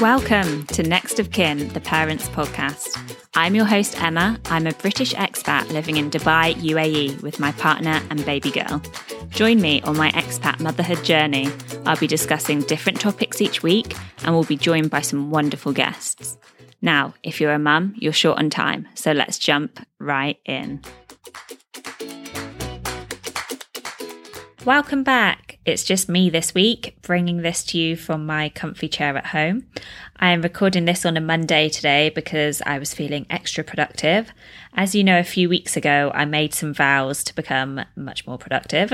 [0.00, 3.16] Welcome to Next of Kin, the Parents Podcast.
[3.34, 4.38] I'm your host, Emma.
[4.44, 8.82] I'm a British expat living in Dubai, UAE, with my partner and baby girl.
[9.30, 11.48] Join me on my expat motherhood journey.
[11.86, 16.36] I'll be discussing different topics each week and we'll be joined by some wonderful guests.
[16.82, 20.82] Now, if you're a mum, you're short on time, so let's jump right in.
[24.66, 25.60] Welcome back.
[25.64, 29.68] It's just me this week, bringing this to you from my comfy chair at home.
[30.16, 34.32] I am recording this on a Monday today because I was feeling extra productive.
[34.74, 38.38] As you know, a few weeks ago, I made some vows to become much more
[38.38, 38.92] productive,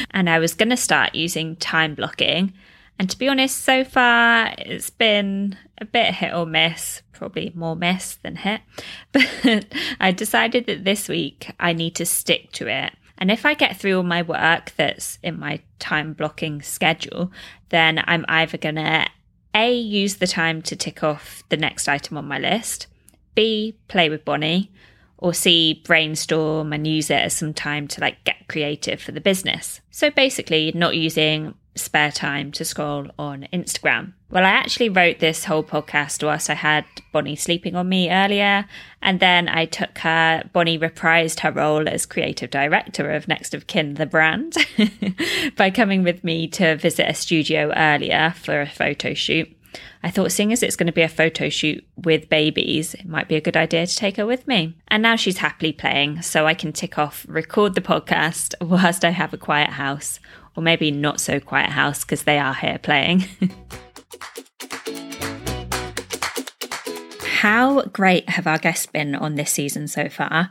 [0.10, 2.52] and I was going to start using time blocking.
[2.98, 7.76] And to be honest, so far it's been a bit hit or miss, probably more
[7.76, 8.60] miss than hit.
[9.12, 9.64] But
[9.98, 13.76] I decided that this week I need to stick to it and if I get
[13.76, 17.30] through all my work that's in my time blocking schedule,
[17.68, 19.06] then I'm either going to
[19.54, 22.86] A, use the time to tick off the next item on my list,
[23.34, 24.70] B, play with Bonnie,
[25.18, 29.20] or C, brainstorm and use it as some time to like get creative for the
[29.20, 29.80] business.
[29.90, 34.12] So basically, not using spare time to scroll on Instagram.
[34.30, 38.66] Well, I actually wrote this whole podcast whilst I had Bonnie sleeping on me earlier,
[39.00, 43.66] and then I took her, Bonnie reprised her role as creative director of Next of
[43.66, 44.56] Kin, the brand,
[45.56, 49.48] by coming with me to visit a studio earlier for a photo shoot.
[50.02, 53.28] I thought, seeing as it's going to be a photo shoot with babies, it might
[53.28, 54.76] be a good idea to take her with me.
[54.88, 59.10] And now she's happily playing, so I can tick off record the podcast whilst I
[59.10, 60.20] have a quiet house
[60.56, 63.24] or maybe not so quiet house because they are here playing.
[67.44, 70.50] How great have our guests been on this season so far?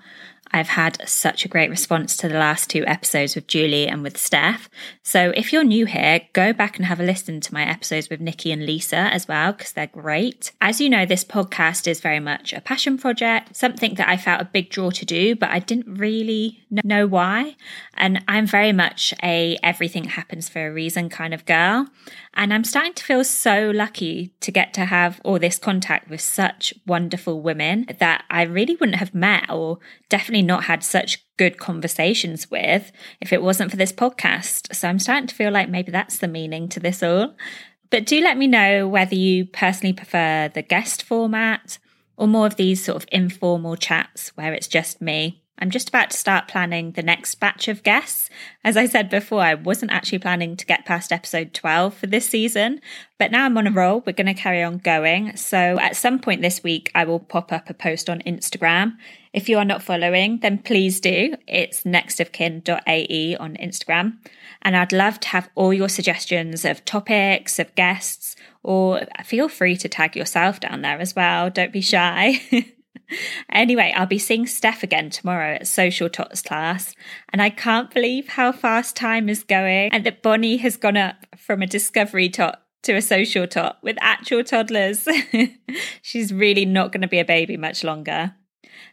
[0.53, 4.17] I've had such a great response to the last two episodes with Julie and with
[4.17, 4.69] Steph.
[5.01, 8.21] So if you're new here, go back and have a listen to my episodes with
[8.21, 10.51] Nikki and Lisa as well, because they're great.
[10.61, 14.41] As you know, this podcast is very much a passion project, something that I felt
[14.41, 17.55] a big draw to do, but I didn't really know why.
[17.95, 21.87] And I'm very much a everything happens for a reason kind of girl.
[22.35, 26.21] And I'm starting to feel so lucky to get to have all this contact with
[26.21, 29.77] such wonderful women that I really wouldn't have met or
[30.09, 32.91] definitely not had such good conversations with
[33.21, 34.73] if it wasn't for this podcast.
[34.73, 37.35] So I'm starting to feel like maybe that's the meaning to this all.
[37.91, 41.77] But do let me know whether you personally prefer the guest format
[42.17, 45.42] or more of these sort of informal chats where it's just me.
[45.59, 48.29] I'm just about to start planning the next batch of guests.
[48.63, 52.27] As I said before, I wasn't actually planning to get past episode 12 for this
[52.27, 52.81] season,
[53.19, 54.03] but now I'm on a roll.
[54.05, 55.37] We're going to carry on going.
[55.37, 58.97] So at some point this week, I will pop up a post on Instagram.
[59.31, 61.35] If you are not following, then please do.
[61.47, 64.17] It's nextofkin.ae on Instagram.
[64.63, 69.77] And I'd love to have all your suggestions of topics, of guests, or feel free
[69.77, 71.49] to tag yourself down there as well.
[71.49, 72.41] Don't be shy.
[73.51, 76.95] anyway, I'll be seeing Steph again tomorrow at Social Tots class,
[77.29, 81.25] and I can't believe how fast time is going and that Bonnie has gone up
[81.37, 85.07] from a discovery tot to a social tot with actual toddlers.
[86.01, 88.35] She's really not going to be a baby much longer.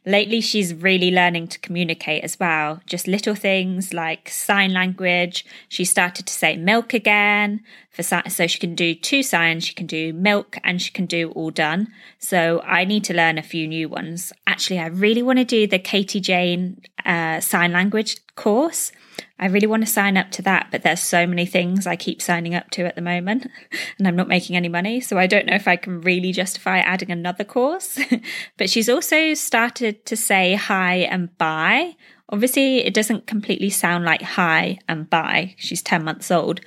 [0.06, 2.80] Lately, she's really learning to communicate as well.
[2.86, 5.44] Just little things like sign language.
[5.68, 7.60] She started to say milk again.
[7.90, 9.64] For so she can do two signs.
[9.64, 11.88] She can do milk and she can do all done.
[12.18, 14.32] So I need to learn a few new ones.
[14.46, 18.92] Actually, I really want to do the Katie Jane uh, sign language course.
[19.40, 22.22] I really want to sign up to that, but there's so many things I keep
[22.22, 23.48] signing up to at the moment
[23.98, 25.00] and I'm not making any money.
[25.00, 27.98] So I don't know if I can really justify adding another course.
[28.56, 31.96] but she's also started to say hi and bye.
[32.28, 35.54] Obviously, it doesn't completely sound like hi and bye.
[35.56, 36.60] She's 10 months old,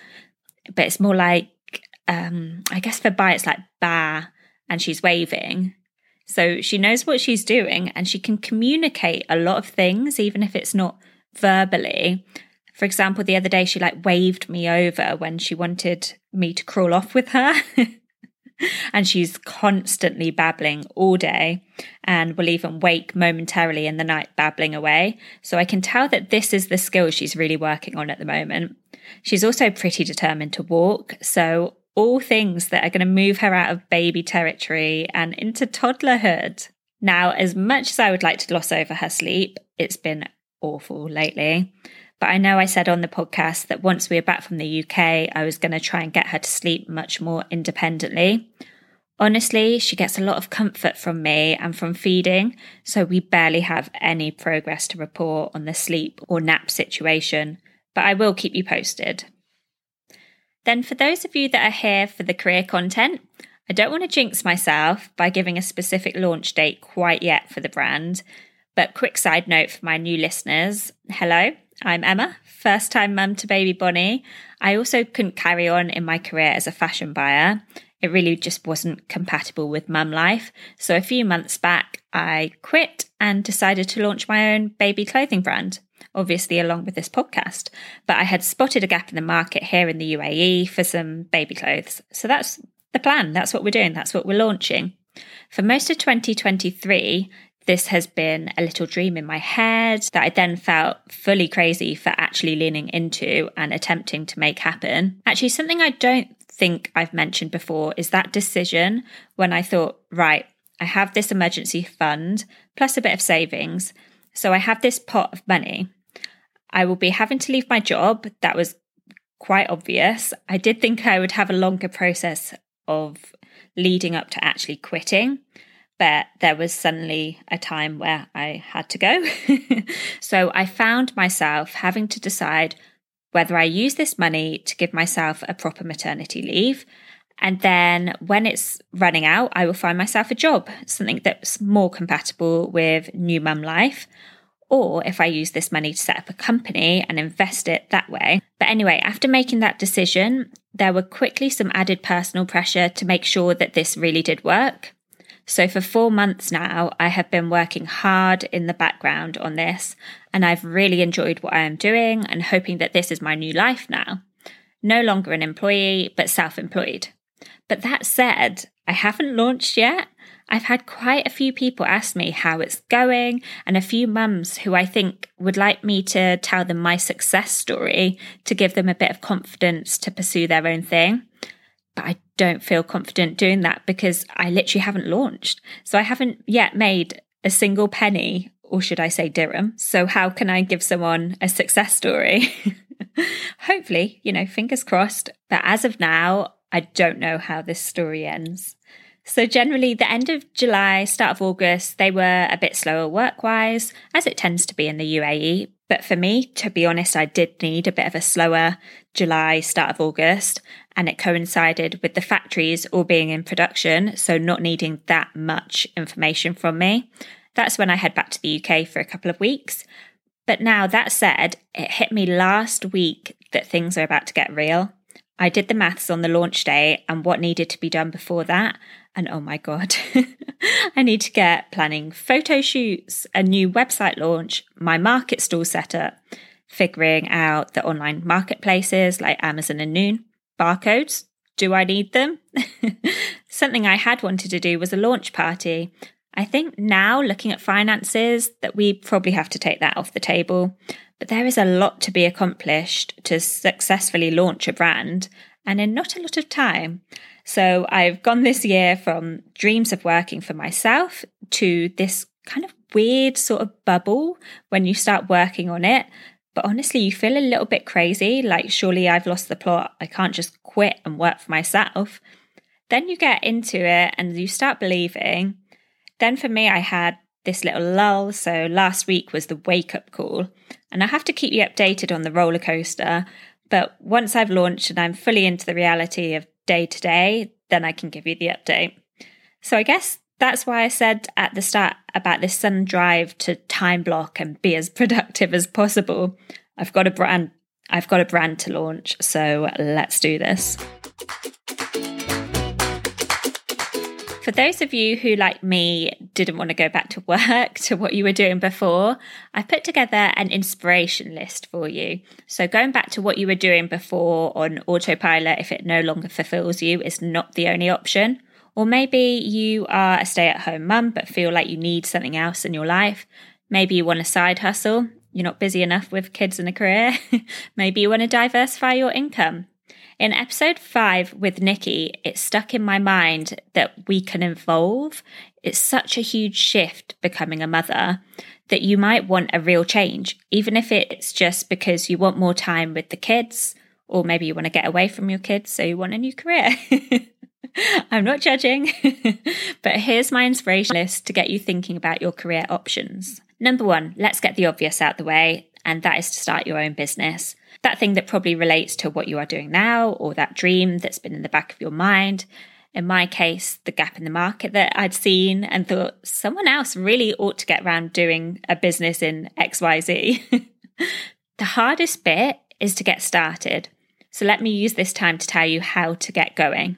[0.73, 1.49] but it's more like,
[2.07, 4.29] um, I guess for bye, it's like ba
[4.69, 5.73] and she's waving.
[6.25, 10.41] So she knows what she's doing and she can communicate a lot of things, even
[10.41, 10.97] if it's not
[11.35, 12.25] verbally.
[12.73, 16.65] For example, the other day she like waved me over when she wanted me to
[16.65, 17.53] crawl off with her.
[18.91, 21.63] and she's constantly babbling all day
[22.03, 25.17] and will even wake momentarily in the night babbling away.
[25.41, 28.25] So I can tell that this is the skill she's really working on at the
[28.25, 28.75] moment.
[29.21, 31.15] She's also pretty determined to walk.
[31.21, 35.67] So all things that are going to move her out of baby territory and into
[35.67, 36.69] toddlerhood.
[37.01, 40.25] Now, as much as I would like to gloss over her sleep, it's been
[40.61, 41.73] awful lately.
[42.23, 44.79] But I know I said on the podcast that once we were back from the
[44.81, 44.97] UK,
[45.35, 48.49] I was going to try and get her to sleep much more independently.
[49.19, 53.59] Honestly, she gets a lot of comfort from me and from feeding, so we barely
[53.59, 57.57] have any progress to report on the sleep or nap situation,
[57.93, 59.25] but I will keep you posted.
[60.63, 63.19] Then, for those of you that are here for the career content,
[63.69, 67.59] I don't want to jinx myself by giving a specific launch date quite yet for
[67.59, 68.23] the brand,
[68.75, 71.51] but quick side note for my new listeners hello,
[71.85, 74.23] I'm Emma, first time mum to baby Bonnie.
[74.61, 77.61] I also couldn't carry on in my career as a fashion buyer.
[78.01, 80.51] It really just wasn't compatible with mum life.
[80.79, 85.41] So a few months back, I quit and decided to launch my own baby clothing
[85.41, 85.79] brand
[86.15, 87.69] obviously along with this podcast.
[88.05, 91.23] But I had spotted a gap in the market here in the UAE for some
[91.23, 92.01] baby clothes.
[92.11, 92.59] So that's
[92.93, 93.31] the plan.
[93.31, 93.93] That's what we're doing.
[93.93, 94.93] That's what we're launching.
[95.49, 97.29] For most of 2023,
[97.65, 101.95] this has been a little dream in my head that I then felt fully crazy
[101.95, 105.21] for actually leaning into and attempting to make happen.
[105.25, 109.03] Actually, something I don't think I've mentioned before is that decision
[109.35, 110.45] when I thought, right,
[110.79, 112.45] I have this emergency fund
[112.75, 113.93] plus a bit of savings.
[114.33, 115.89] So I have this pot of money.
[116.71, 118.27] I will be having to leave my job.
[118.41, 118.75] That was
[119.39, 120.33] quite obvious.
[120.49, 122.53] I did think I would have a longer process
[122.87, 123.17] of
[123.77, 125.39] leading up to actually quitting,
[126.03, 129.23] but there was suddenly a time where I had to go.
[130.19, 132.75] so I found myself having to decide
[133.31, 136.85] whether I use this money to give myself a proper maternity leave.
[137.39, 141.89] And then when it's running out, I will find myself a job, something that's more
[141.89, 144.05] compatible with new mum life
[144.69, 148.09] or if I use this money to set up a company and invest it that
[148.09, 148.41] way.
[148.59, 153.23] But anyway, after making that decision, there were quickly some added personal pressure to make
[153.23, 154.93] sure that this really did work.
[155.45, 159.95] So for four months now, I have been working hard in the background on this,
[160.31, 163.53] and I've really enjoyed what I am doing and hoping that this is my new
[163.53, 164.21] life now.
[164.81, 167.09] No longer an employee, but self employed.
[167.67, 170.07] But that said, I haven't launched yet,
[170.49, 174.59] I've had quite a few people ask me how it's going, and a few mums
[174.59, 178.89] who I think would like me to tell them my success story to give them
[178.89, 181.23] a bit of confidence to pursue their own thing.
[181.95, 185.61] But I don't feel confident doing that because I literally haven't launched.
[185.83, 189.73] So I haven't yet made a single penny, or should I say dirham.
[189.77, 192.53] So how can I give someone a success story?
[193.59, 195.29] Hopefully, you know, fingers crossed.
[195.49, 198.75] But as of now, I don't know how this story ends.
[199.25, 203.41] So, generally, the end of July, start of August, they were a bit slower work
[203.41, 205.69] wise, as it tends to be in the UAE.
[205.87, 208.77] But for me, to be honest, I did need a bit of a slower
[209.13, 210.61] July, start of August,
[210.95, 215.87] and it coincided with the factories all being in production, so not needing that much
[215.97, 217.09] information from me.
[217.55, 219.83] That's when I head back to the UK for a couple of weeks.
[220.45, 224.53] But now, that said, it hit me last week that things are about to get
[224.53, 224.91] real.
[225.39, 228.43] I did the maths on the launch day and what needed to be done before
[228.43, 228.77] that.
[229.15, 229.95] And oh my God,
[230.95, 236.17] I need to get planning photo shoots, a new website launch, my market stall setup,
[236.67, 240.25] figuring out the online marketplaces like Amazon and Noon,
[240.63, 241.25] barcodes.
[241.57, 242.39] Do I need them?
[243.49, 245.93] Something I had wanted to do was a launch party.
[246.35, 250.19] I think now, looking at finances, that we probably have to take that off the
[250.19, 250.75] table.
[251.19, 255.29] But there is a lot to be accomplished to successfully launch a brand
[255.65, 257.01] and in not a lot of time.
[257.45, 262.73] So I've gone this year from dreams of working for myself to this kind of
[262.93, 264.37] weird sort of bubble
[264.69, 266.05] when you start working on it.
[266.53, 269.93] But honestly, you feel a little bit crazy like, surely I've lost the plot.
[269.99, 272.21] I can't just quit and work for myself.
[272.89, 275.55] Then you get into it and you start believing.
[276.19, 278.31] Then for me, I had this little lull.
[278.31, 280.47] So last week was the wake up call.
[280.91, 283.25] And I have to keep you updated on the roller coaster.
[283.69, 287.83] But once I've launched and I'm fully into the reality of day to day, then
[287.83, 288.95] I can give you the update.
[289.61, 293.55] So I guess that's why I said at the start about this sudden drive to
[293.55, 296.37] time block and be as productive as possible.
[296.77, 297.51] I've got a brand
[297.89, 300.77] I've got a brand to launch, so let's do this.
[304.41, 307.95] For those of you who, like me, didn't want to go back to work to
[307.95, 309.17] what you were doing before,
[309.53, 312.19] I put together an inspiration list for you.
[312.47, 316.27] So, going back to what you were doing before on autopilot, if it no longer
[316.29, 318.41] fulfills you, is not the only option.
[318.75, 322.35] Or maybe you are a stay at home mum but feel like you need something
[322.35, 323.27] else in your life.
[323.69, 325.07] Maybe you want a side hustle.
[325.31, 327.17] You're not busy enough with kids and a career.
[327.75, 329.67] maybe you want to diversify your income.
[330.19, 335.23] In episode five with Nikki, it stuck in my mind that we can evolve.
[335.63, 338.21] It's such a huge shift becoming a mother
[338.69, 342.53] that you might want a real change, even if it's just because you want more
[342.53, 343.75] time with the kids,
[344.07, 346.33] or maybe you want to get away from your kids, so you want a new
[346.33, 346.75] career.
[348.11, 348.91] I'm not judging,
[349.81, 353.41] but here's my inspiration list to get you thinking about your career options.
[353.59, 356.79] Number one, let's get the obvious out the way, and that is to start your
[356.79, 360.55] own business that thing that probably relates to what you are doing now or that
[360.55, 362.45] dream that's been in the back of your mind.
[362.93, 366.95] In my case, the gap in the market that I'd seen and thought someone else
[366.95, 370.67] really ought to get around doing a business in XYZ.
[371.57, 373.89] the hardest bit is to get started.
[374.31, 376.97] So let me use this time to tell you how to get going.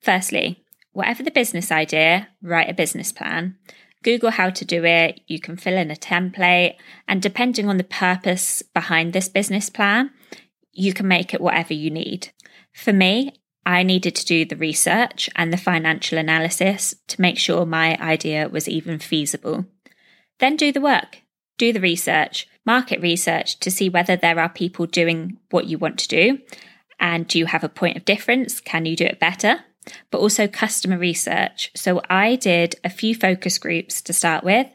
[0.00, 3.56] Firstly, whatever the business idea, write a business plan.
[4.02, 5.20] Google how to do it.
[5.26, 6.76] You can fill in a template.
[7.06, 10.10] And depending on the purpose behind this business plan,
[10.72, 12.30] you can make it whatever you need.
[12.72, 13.34] For me,
[13.66, 18.48] I needed to do the research and the financial analysis to make sure my idea
[18.48, 19.66] was even feasible.
[20.38, 21.18] Then do the work,
[21.58, 25.98] do the research, market research to see whether there are people doing what you want
[25.98, 26.38] to do.
[26.98, 28.60] And do you have a point of difference?
[28.60, 29.64] Can you do it better?
[30.10, 31.70] But also customer research.
[31.74, 34.66] So I did a few focus groups to start with.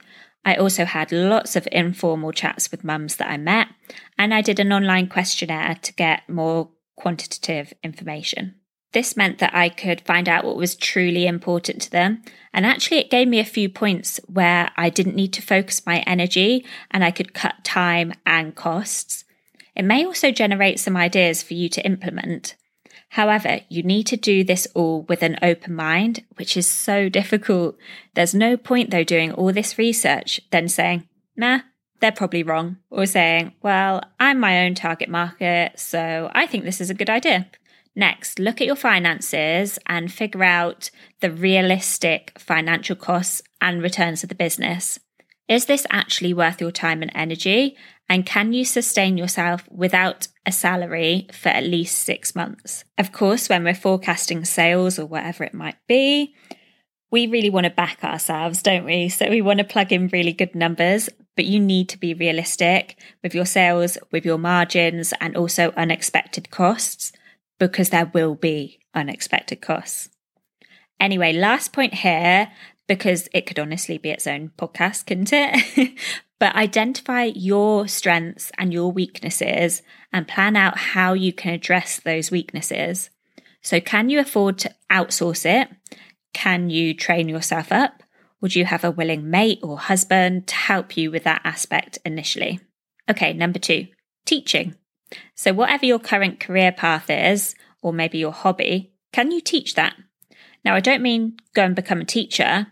[0.43, 3.67] I also had lots of informal chats with mums that I met,
[4.17, 8.55] and I did an online questionnaire to get more quantitative information.
[8.95, 12.23] This meant that I could find out what was truly important to them.
[12.53, 15.99] And actually, it gave me a few points where I didn't need to focus my
[16.07, 19.25] energy and I could cut time and costs.
[19.75, 22.55] It may also generate some ideas for you to implement.
[23.15, 27.77] However, you need to do this all with an open mind, which is so difficult.
[28.13, 31.07] There's no point, though, doing all this research, then saying,
[31.37, 31.59] nah,
[32.01, 36.81] they're probably wrong, or saying, well, I'm my own target market, so I think this
[36.81, 37.47] is a good idea.
[37.95, 40.91] Next, look at your finances and figure out
[41.21, 44.99] the realistic financial costs and returns of the business.
[45.47, 47.75] Is this actually worth your time and energy?
[48.09, 52.83] And can you sustain yourself without a salary for at least six months?
[52.97, 56.35] Of course, when we're forecasting sales or whatever it might be,
[57.11, 59.09] we really want to back ourselves, don't we?
[59.09, 62.97] So we want to plug in really good numbers, but you need to be realistic
[63.23, 67.11] with your sales, with your margins, and also unexpected costs
[67.59, 70.09] because there will be unexpected costs.
[70.99, 72.51] Anyway, last point here,
[72.87, 75.97] because it could honestly be its own podcast, couldn't it?
[76.39, 82.31] but identify your strengths and your weaknesses and plan out how you can address those
[82.31, 83.09] weaknesses.
[83.61, 85.69] So, can you afford to outsource it?
[86.33, 88.03] Can you train yourself up?
[88.41, 92.59] Would you have a willing mate or husband to help you with that aspect initially?
[93.09, 93.87] Okay, number two,
[94.25, 94.75] teaching.
[95.33, 99.95] So, whatever your current career path is, or maybe your hobby, can you teach that?
[100.63, 102.67] Now, I don't mean go and become a teacher.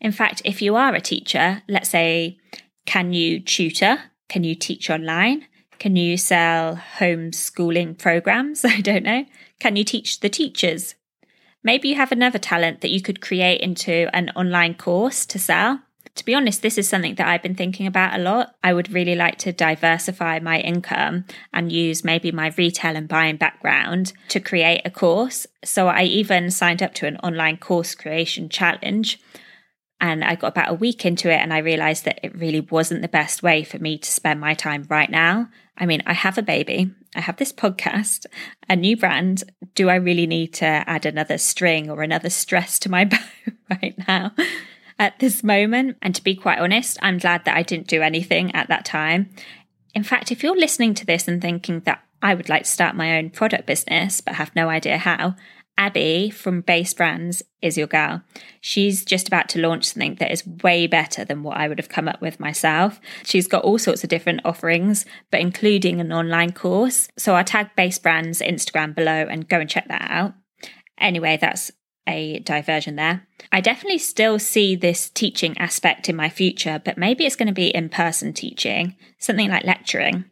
[0.00, 2.38] In fact, if you are a teacher, let's say,
[2.84, 3.98] can you tutor?
[4.28, 5.46] Can you teach online?
[5.78, 8.64] Can you sell homeschooling programs?
[8.64, 9.24] I don't know.
[9.58, 10.94] Can you teach the teachers?
[11.62, 15.80] Maybe you have another talent that you could create into an online course to sell.
[16.14, 18.54] To be honest, this is something that I've been thinking about a lot.
[18.62, 23.36] I would really like to diversify my income and use maybe my retail and buying
[23.36, 25.46] background to create a course.
[25.62, 29.20] So I even signed up to an online course creation challenge.
[30.00, 33.02] And I got about a week into it and I realized that it really wasn't
[33.02, 35.48] the best way for me to spend my time right now.
[35.78, 38.26] I mean, I have a baby, I have this podcast,
[38.68, 39.44] a new brand.
[39.74, 43.18] Do I really need to add another string or another stress to my bow
[43.70, 44.32] right now?
[44.98, 45.96] at this moment.
[46.02, 49.30] And to be quite honest, I'm glad that I didn't do anything at that time.
[49.94, 52.96] In fact, if you're listening to this and thinking that I would like to start
[52.96, 55.36] my own product business but have no idea how,
[55.78, 58.22] Abby from Base Brands is your gal.
[58.60, 61.88] She's just about to launch something that is way better than what I would have
[61.88, 62.98] come up with myself.
[63.24, 67.08] She's got all sorts of different offerings, but including an online course.
[67.18, 70.34] So I'll tag Base Brands Instagram below and go and check that out.
[70.98, 71.70] Anyway, that's
[72.08, 73.26] a diversion there.
[73.52, 77.52] I definitely still see this teaching aspect in my future, but maybe it's going to
[77.52, 80.24] be in person teaching, something like lecturing.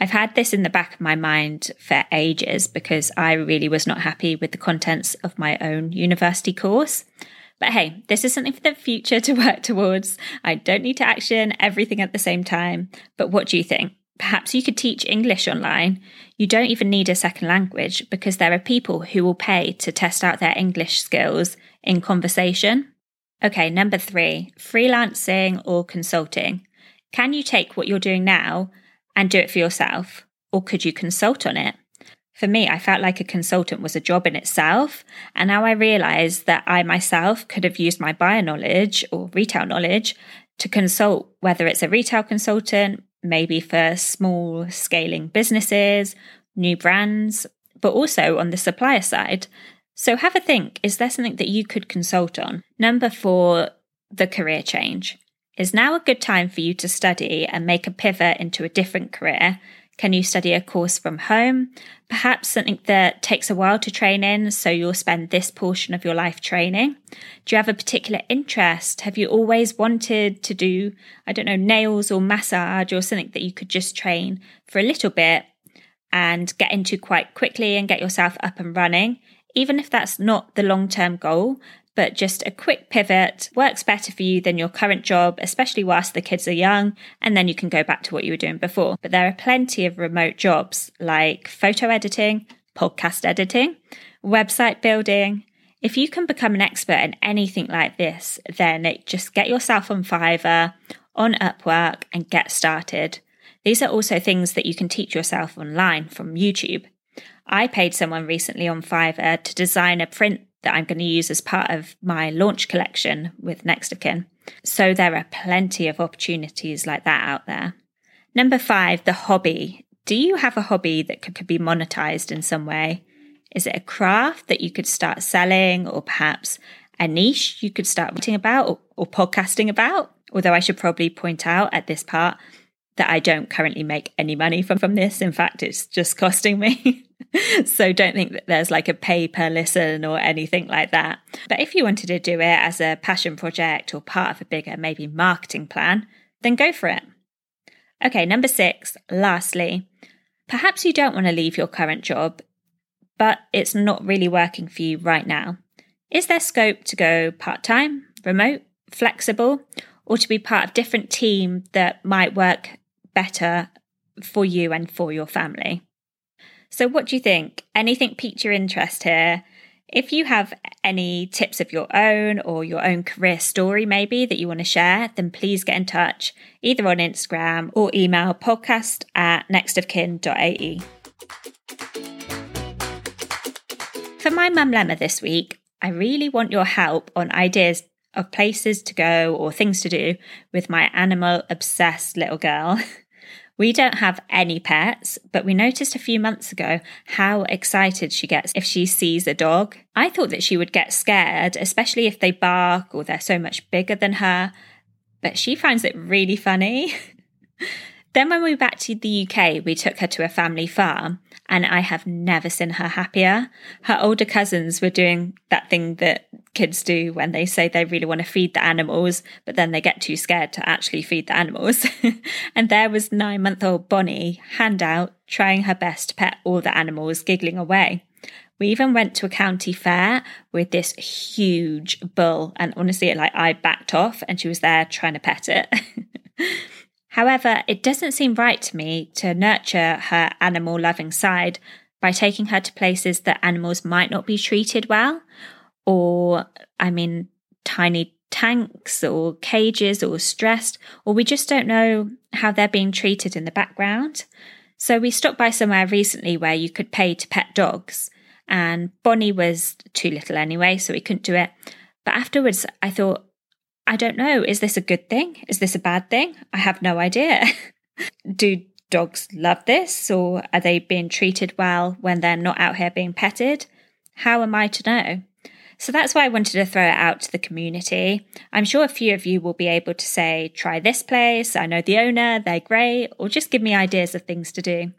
[0.00, 3.86] I've had this in the back of my mind for ages because I really was
[3.86, 7.04] not happy with the contents of my own university course.
[7.58, 10.16] But hey, this is something for the future to work towards.
[10.42, 12.88] I don't need to action everything at the same time.
[13.16, 13.92] But what do you think?
[14.18, 16.00] Perhaps you could teach English online.
[16.36, 19.92] You don't even need a second language because there are people who will pay to
[19.92, 22.92] test out their English skills in conversation.
[23.42, 26.66] Okay, number three freelancing or consulting.
[27.12, 28.70] Can you take what you're doing now
[29.14, 31.76] and do it for yourself, or could you consult on it?
[32.34, 35.72] For me, I felt like a consultant was a job in itself, and now I
[35.72, 40.16] realise that I myself could have used my buyer knowledge or retail knowledge
[40.58, 46.16] to consult, whether it's a retail consultant, maybe for small scaling businesses,
[46.56, 47.46] new brands,
[47.80, 49.46] but also on the supplier side.
[49.94, 52.62] So have a think is there something that you could consult on?
[52.78, 53.70] Number four,
[54.10, 55.18] the career change.
[55.56, 58.68] Is now a good time for you to study and make a pivot into a
[58.68, 59.60] different career?
[59.98, 61.72] Can you study a course from home?
[62.08, 66.04] Perhaps something that takes a while to train in, so you'll spend this portion of
[66.04, 66.96] your life training.
[67.44, 69.02] Do you have a particular interest?
[69.02, 70.92] Have you always wanted to do,
[71.26, 74.84] I don't know, nails or massage or something that you could just train for a
[74.84, 75.44] little bit
[76.12, 79.18] and get into quite quickly and get yourself up and running?
[79.54, 81.60] Even if that's not the long term goal,
[81.94, 86.14] but just a quick pivot works better for you than your current job, especially whilst
[86.14, 88.58] the kids are young, and then you can go back to what you were doing
[88.58, 88.96] before.
[89.02, 93.76] But there are plenty of remote jobs like photo editing, podcast editing,
[94.24, 95.44] website building.
[95.82, 100.04] If you can become an expert in anything like this, then just get yourself on
[100.04, 100.74] Fiverr,
[101.14, 103.20] on Upwork, and get started.
[103.64, 106.84] These are also things that you can teach yourself online from YouTube.
[107.46, 111.30] I paid someone recently on Fiverr to design a print that I'm going to use
[111.30, 114.26] as part of my launch collection with Next of Kin.
[114.64, 117.74] So there are plenty of opportunities like that out there.
[118.34, 119.86] Number five, the hobby.
[120.06, 123.04] Do you have a hobby that could, could be monetized in some way?
[123.54, 126.58] Is it a craft that you could start selling, or perhaps
[126.98, 130.14] a niche you could start writing about or, or podcasting about?
[130.32, 132.38] Although I should probably point out at this part
[133.00, 135.22] that I don't currently make any money from, from this.
[135.22, 137.06] In fact, it's just costing me.
[137.64, 141.20] so don't think that there's like a pay per listen or anything like that.
[141.48, 144.44] But if you wanted to do it as a passion project or part of a
[144.44, 146.06] bigger, maybe marketing plan,
[146.42, 147.02] then go for it.
[148.04, 149.88] Okay, number six, lastly,
[150.46, 152.42] perhaps you don't want to leave your current job,
[153.16, 155.56] but it's not really working for you right now.
[156.10, 159.62] Is there scope to go part time, remote, flexible,
[160.04, 162.79] or to be part of different team that might work
[163.14, 163.70] better
[164.22, 165.82] for you and for your family?
[166.70, 167.64] So, what do you think?
[167.74, 169.44] Anything piqued your interest here?
[169.88, 174.38] If you have any tips of your own or your own career story, maybe that
[174.38, 179.04] you want to share, then please get in touch either on Instagram or email podcast
[179.16, 180.80] at nextofkin.ae.
[184.20, 187.82] For my Mum-llema this week, I really want your help on ideas
[188.14, 190.14] of places to go or things to do
[190.52, 192.80] with my animal obsessed little girl.
[193.60, 198.26] We don't have any pets, but we noticed a few months ago how excited she
[198.26, 199.76] gets if she sees a dog.
[199.94, 203.70] I thought that she would get scared, especially if they bark or they're so much
[203.70, 204.54] bigger than her,
[205.20, 206.94] but she finds it really funny.
[208.12, 211.20] Then, when we went back to the UK, we took her to a family farm,
[211.48, 213.50] and I have never seen her happier.
[213.82, 218.06] Her older cousins were doing that thing that kids do when they say they really
[218.06, 221.36] want to feed the animals, but then they get too scared to actually feed the
[221.36, 221.86] animals.
[222.54, 226.60] and there was nine month old Bonnie, hand out, trying her best to pet all
[226.60, 228.04] the animals, giggling away.
[228.58, 233.54] We even went to a county fair with this huge bull, and honestly, like I
[233.54, 235.74] backed off, and she was there trying to pet it.
[237.08, 241.58] However, it doesn't seem right to me to nurture her animal loving side
[242.00, 245.22] by taking her to places that animals might not be treated well,
[245.90, 246.46] or,
[246.78, 247.26] I mean,
[247.64, 253.34] tiny tanks or cages or stressed, or we just don't know how they're being treated
[253.34, 254.24] in the background.
[254.76, 258.08] So we stopped by somewhere recently where you could pay to pet dogs,
[258.46, 261.50] and Bonnie was too little anyway, so we couldn't do it.
[262.04, 263.24] But afterwards, I thought,
[263.84, 264.44] I don't know.
[264.44, 265.42] Is this a good thing?
[265.48, 266.36] Is this a bad thing?
[266.52, 267.44] I have no idea.
[268.36, 272.90] Do dogs love this or are they being treated well when they're not out here
[272.90, 273.66] being petted?
[274.14, 275.22] How am I to know?
[275.80, 278.28] So that's why I wanted to throw it out to the community.
[278.52, 281.64] I'm sure a few of you will be able to say, try this place, I
[281.64, 284.92] know the owner, they're great, or just give me ideas of things to do.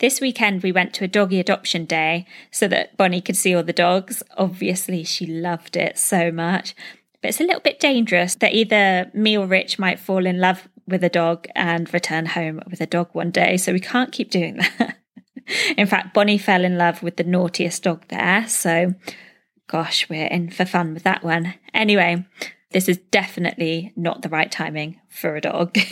[0.00, 3.62] This weekend, we went to a doggy adoption day so that Bonnie could see all
[3.62, 4.24] the dogs.
[4.36, 6.74] Obviously, she loved it so much.
[7.22, 10.68] But it's a little bit dangerous that either me or Rich might fall in love
[10.88, 13.56] with a dog and return home with a dog one day.
[13.56, 14.98] So we can't keep doing that.
[15.76, 18.48] in fact, Bonnie fell in love with the naughtiest dog there.
[18.48, 18.94] So,
[19.66, 21.54] gosh, we're in for fun with that one.
[21.72, 22.26] Anyway,
[22.70, 25.76] this is definitely not the right timing for a dog.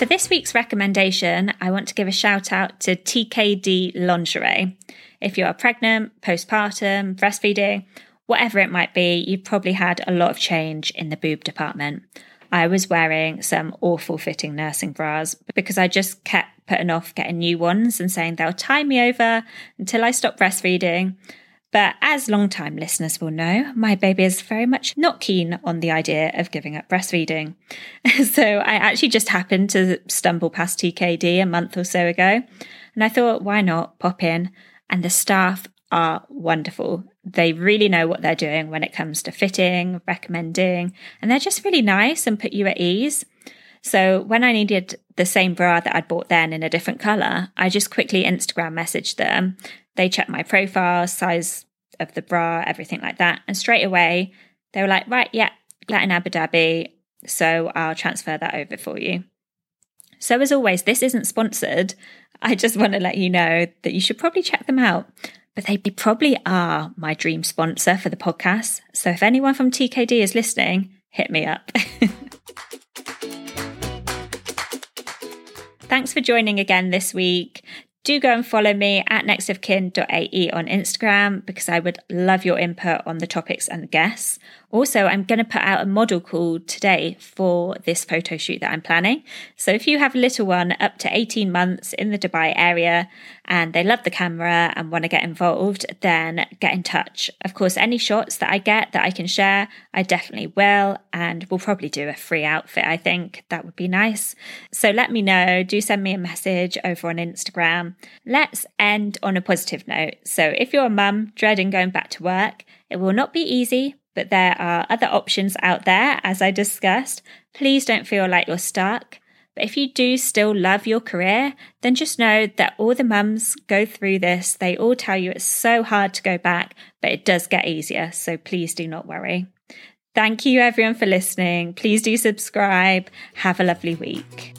[0.00, 4.78] For this week's recommendation, I want to give a shout out to TKD Lingerie.
[5.20, 7.84] If you are pregnant, postpartum, breastfeeding,
[8.24, 12.04] whatever it might be, you've probably had a lot of change in the boob department.
[12.50, 17.38] I was wearing some awful fitting nursing bras because I just kept putting off getting
[17.38, 19.44] new ones and saying they'll tie me over
[19.78, 21.16] until I stop breastfeeding.
[21.72, 25.90] But as long-time listeners will know, my baby is very much not keen on the
[25.90, 27.54] idea of giving up breastfeeding.
[28.24, 32.42] so I actually just happened to stumble past TKD a month or so ago.
[32.94, 34.50] And I thought, why not pop in?
[34.90, 37.04] and the staff are wonderful.
[37.24, 41.64] They really know what they're doing when it comes to fitting, recommending, and they're just
[41.64, 43.24] really nice and put you at ease.
[43.82, 47.48] So when I needed the same bra that I'd bought then in a different colour,
[47.56, 49.56] I just quickly Instagram messaged them.
[49.96, 51.64] They checked my profile, size
[51.98, 53.40] of the bra, everything like that.
[53.46, 54.32] And straight away,
[54.72, 55.50] they were like, right, yeah,
[55.88, 56.92] Latin Abu Dhabi.
[57.26, 59.24] So I'll transfer that over for you.
[60.18, 61.94] So, as always, this isn't sponsored.
[62.42, 65.08] I just want to let you know that you should probably check them out.
[65.54, 68.80] But they probably are my dream sponsor for the podcast.
[68.94, 71.72] So, if anyone from TKD is listening, hit me up.
[75.90, 77.64] Thanks for joining again this week
[78.02, 83.02] do go and follow me at nextofkin.ae on Instagram because I would love your input
[83.06, 84.38] on the topics and the guests.
[84.70, 88.72] Also, I'm going to put out a model call today for this photo shoot that
[88.72, 89.24] I'm planning.
[89.56, 93.08] So if you have a little one up to 18 months in the Dubai area
[93.46, 97.30] and they love the camera and want to get involved, then get in touch.
[97.44, 100.98] Of course, any shots that I get that I can share, I definitely will.
[101.12, 103.44] And we'll probably do a free outfit, I think.
[103.48, 104.36] That would be nice.
[104.72, 105.64] So let me know.
[105.64, 107.96] Do send me a message over on Instagram.
[108.24, 110.14] Let's end on a positive note.
[110.24, 113.94] So if you're a mum dreading going back to work, it will not be easy,
[114.14, 117.22] but there are other options out there, as I discussed.
[117.54, 119.18] Please don't feel like you're stuck.
[119.56, 123.56] But if you do still love your career, then just know that all the mums
[123.66, 124.54] go through this.
[124.54, 128.12] They all tell you it's so hard to go back, but it does get easier.
[128.12, 129.46] So please do not worry.
[130.14, 131.74] Thank you, everyone, for listening.
[131.74, 133.08] Please do subscribe.
[133.34, 134.54] Have a lovely week.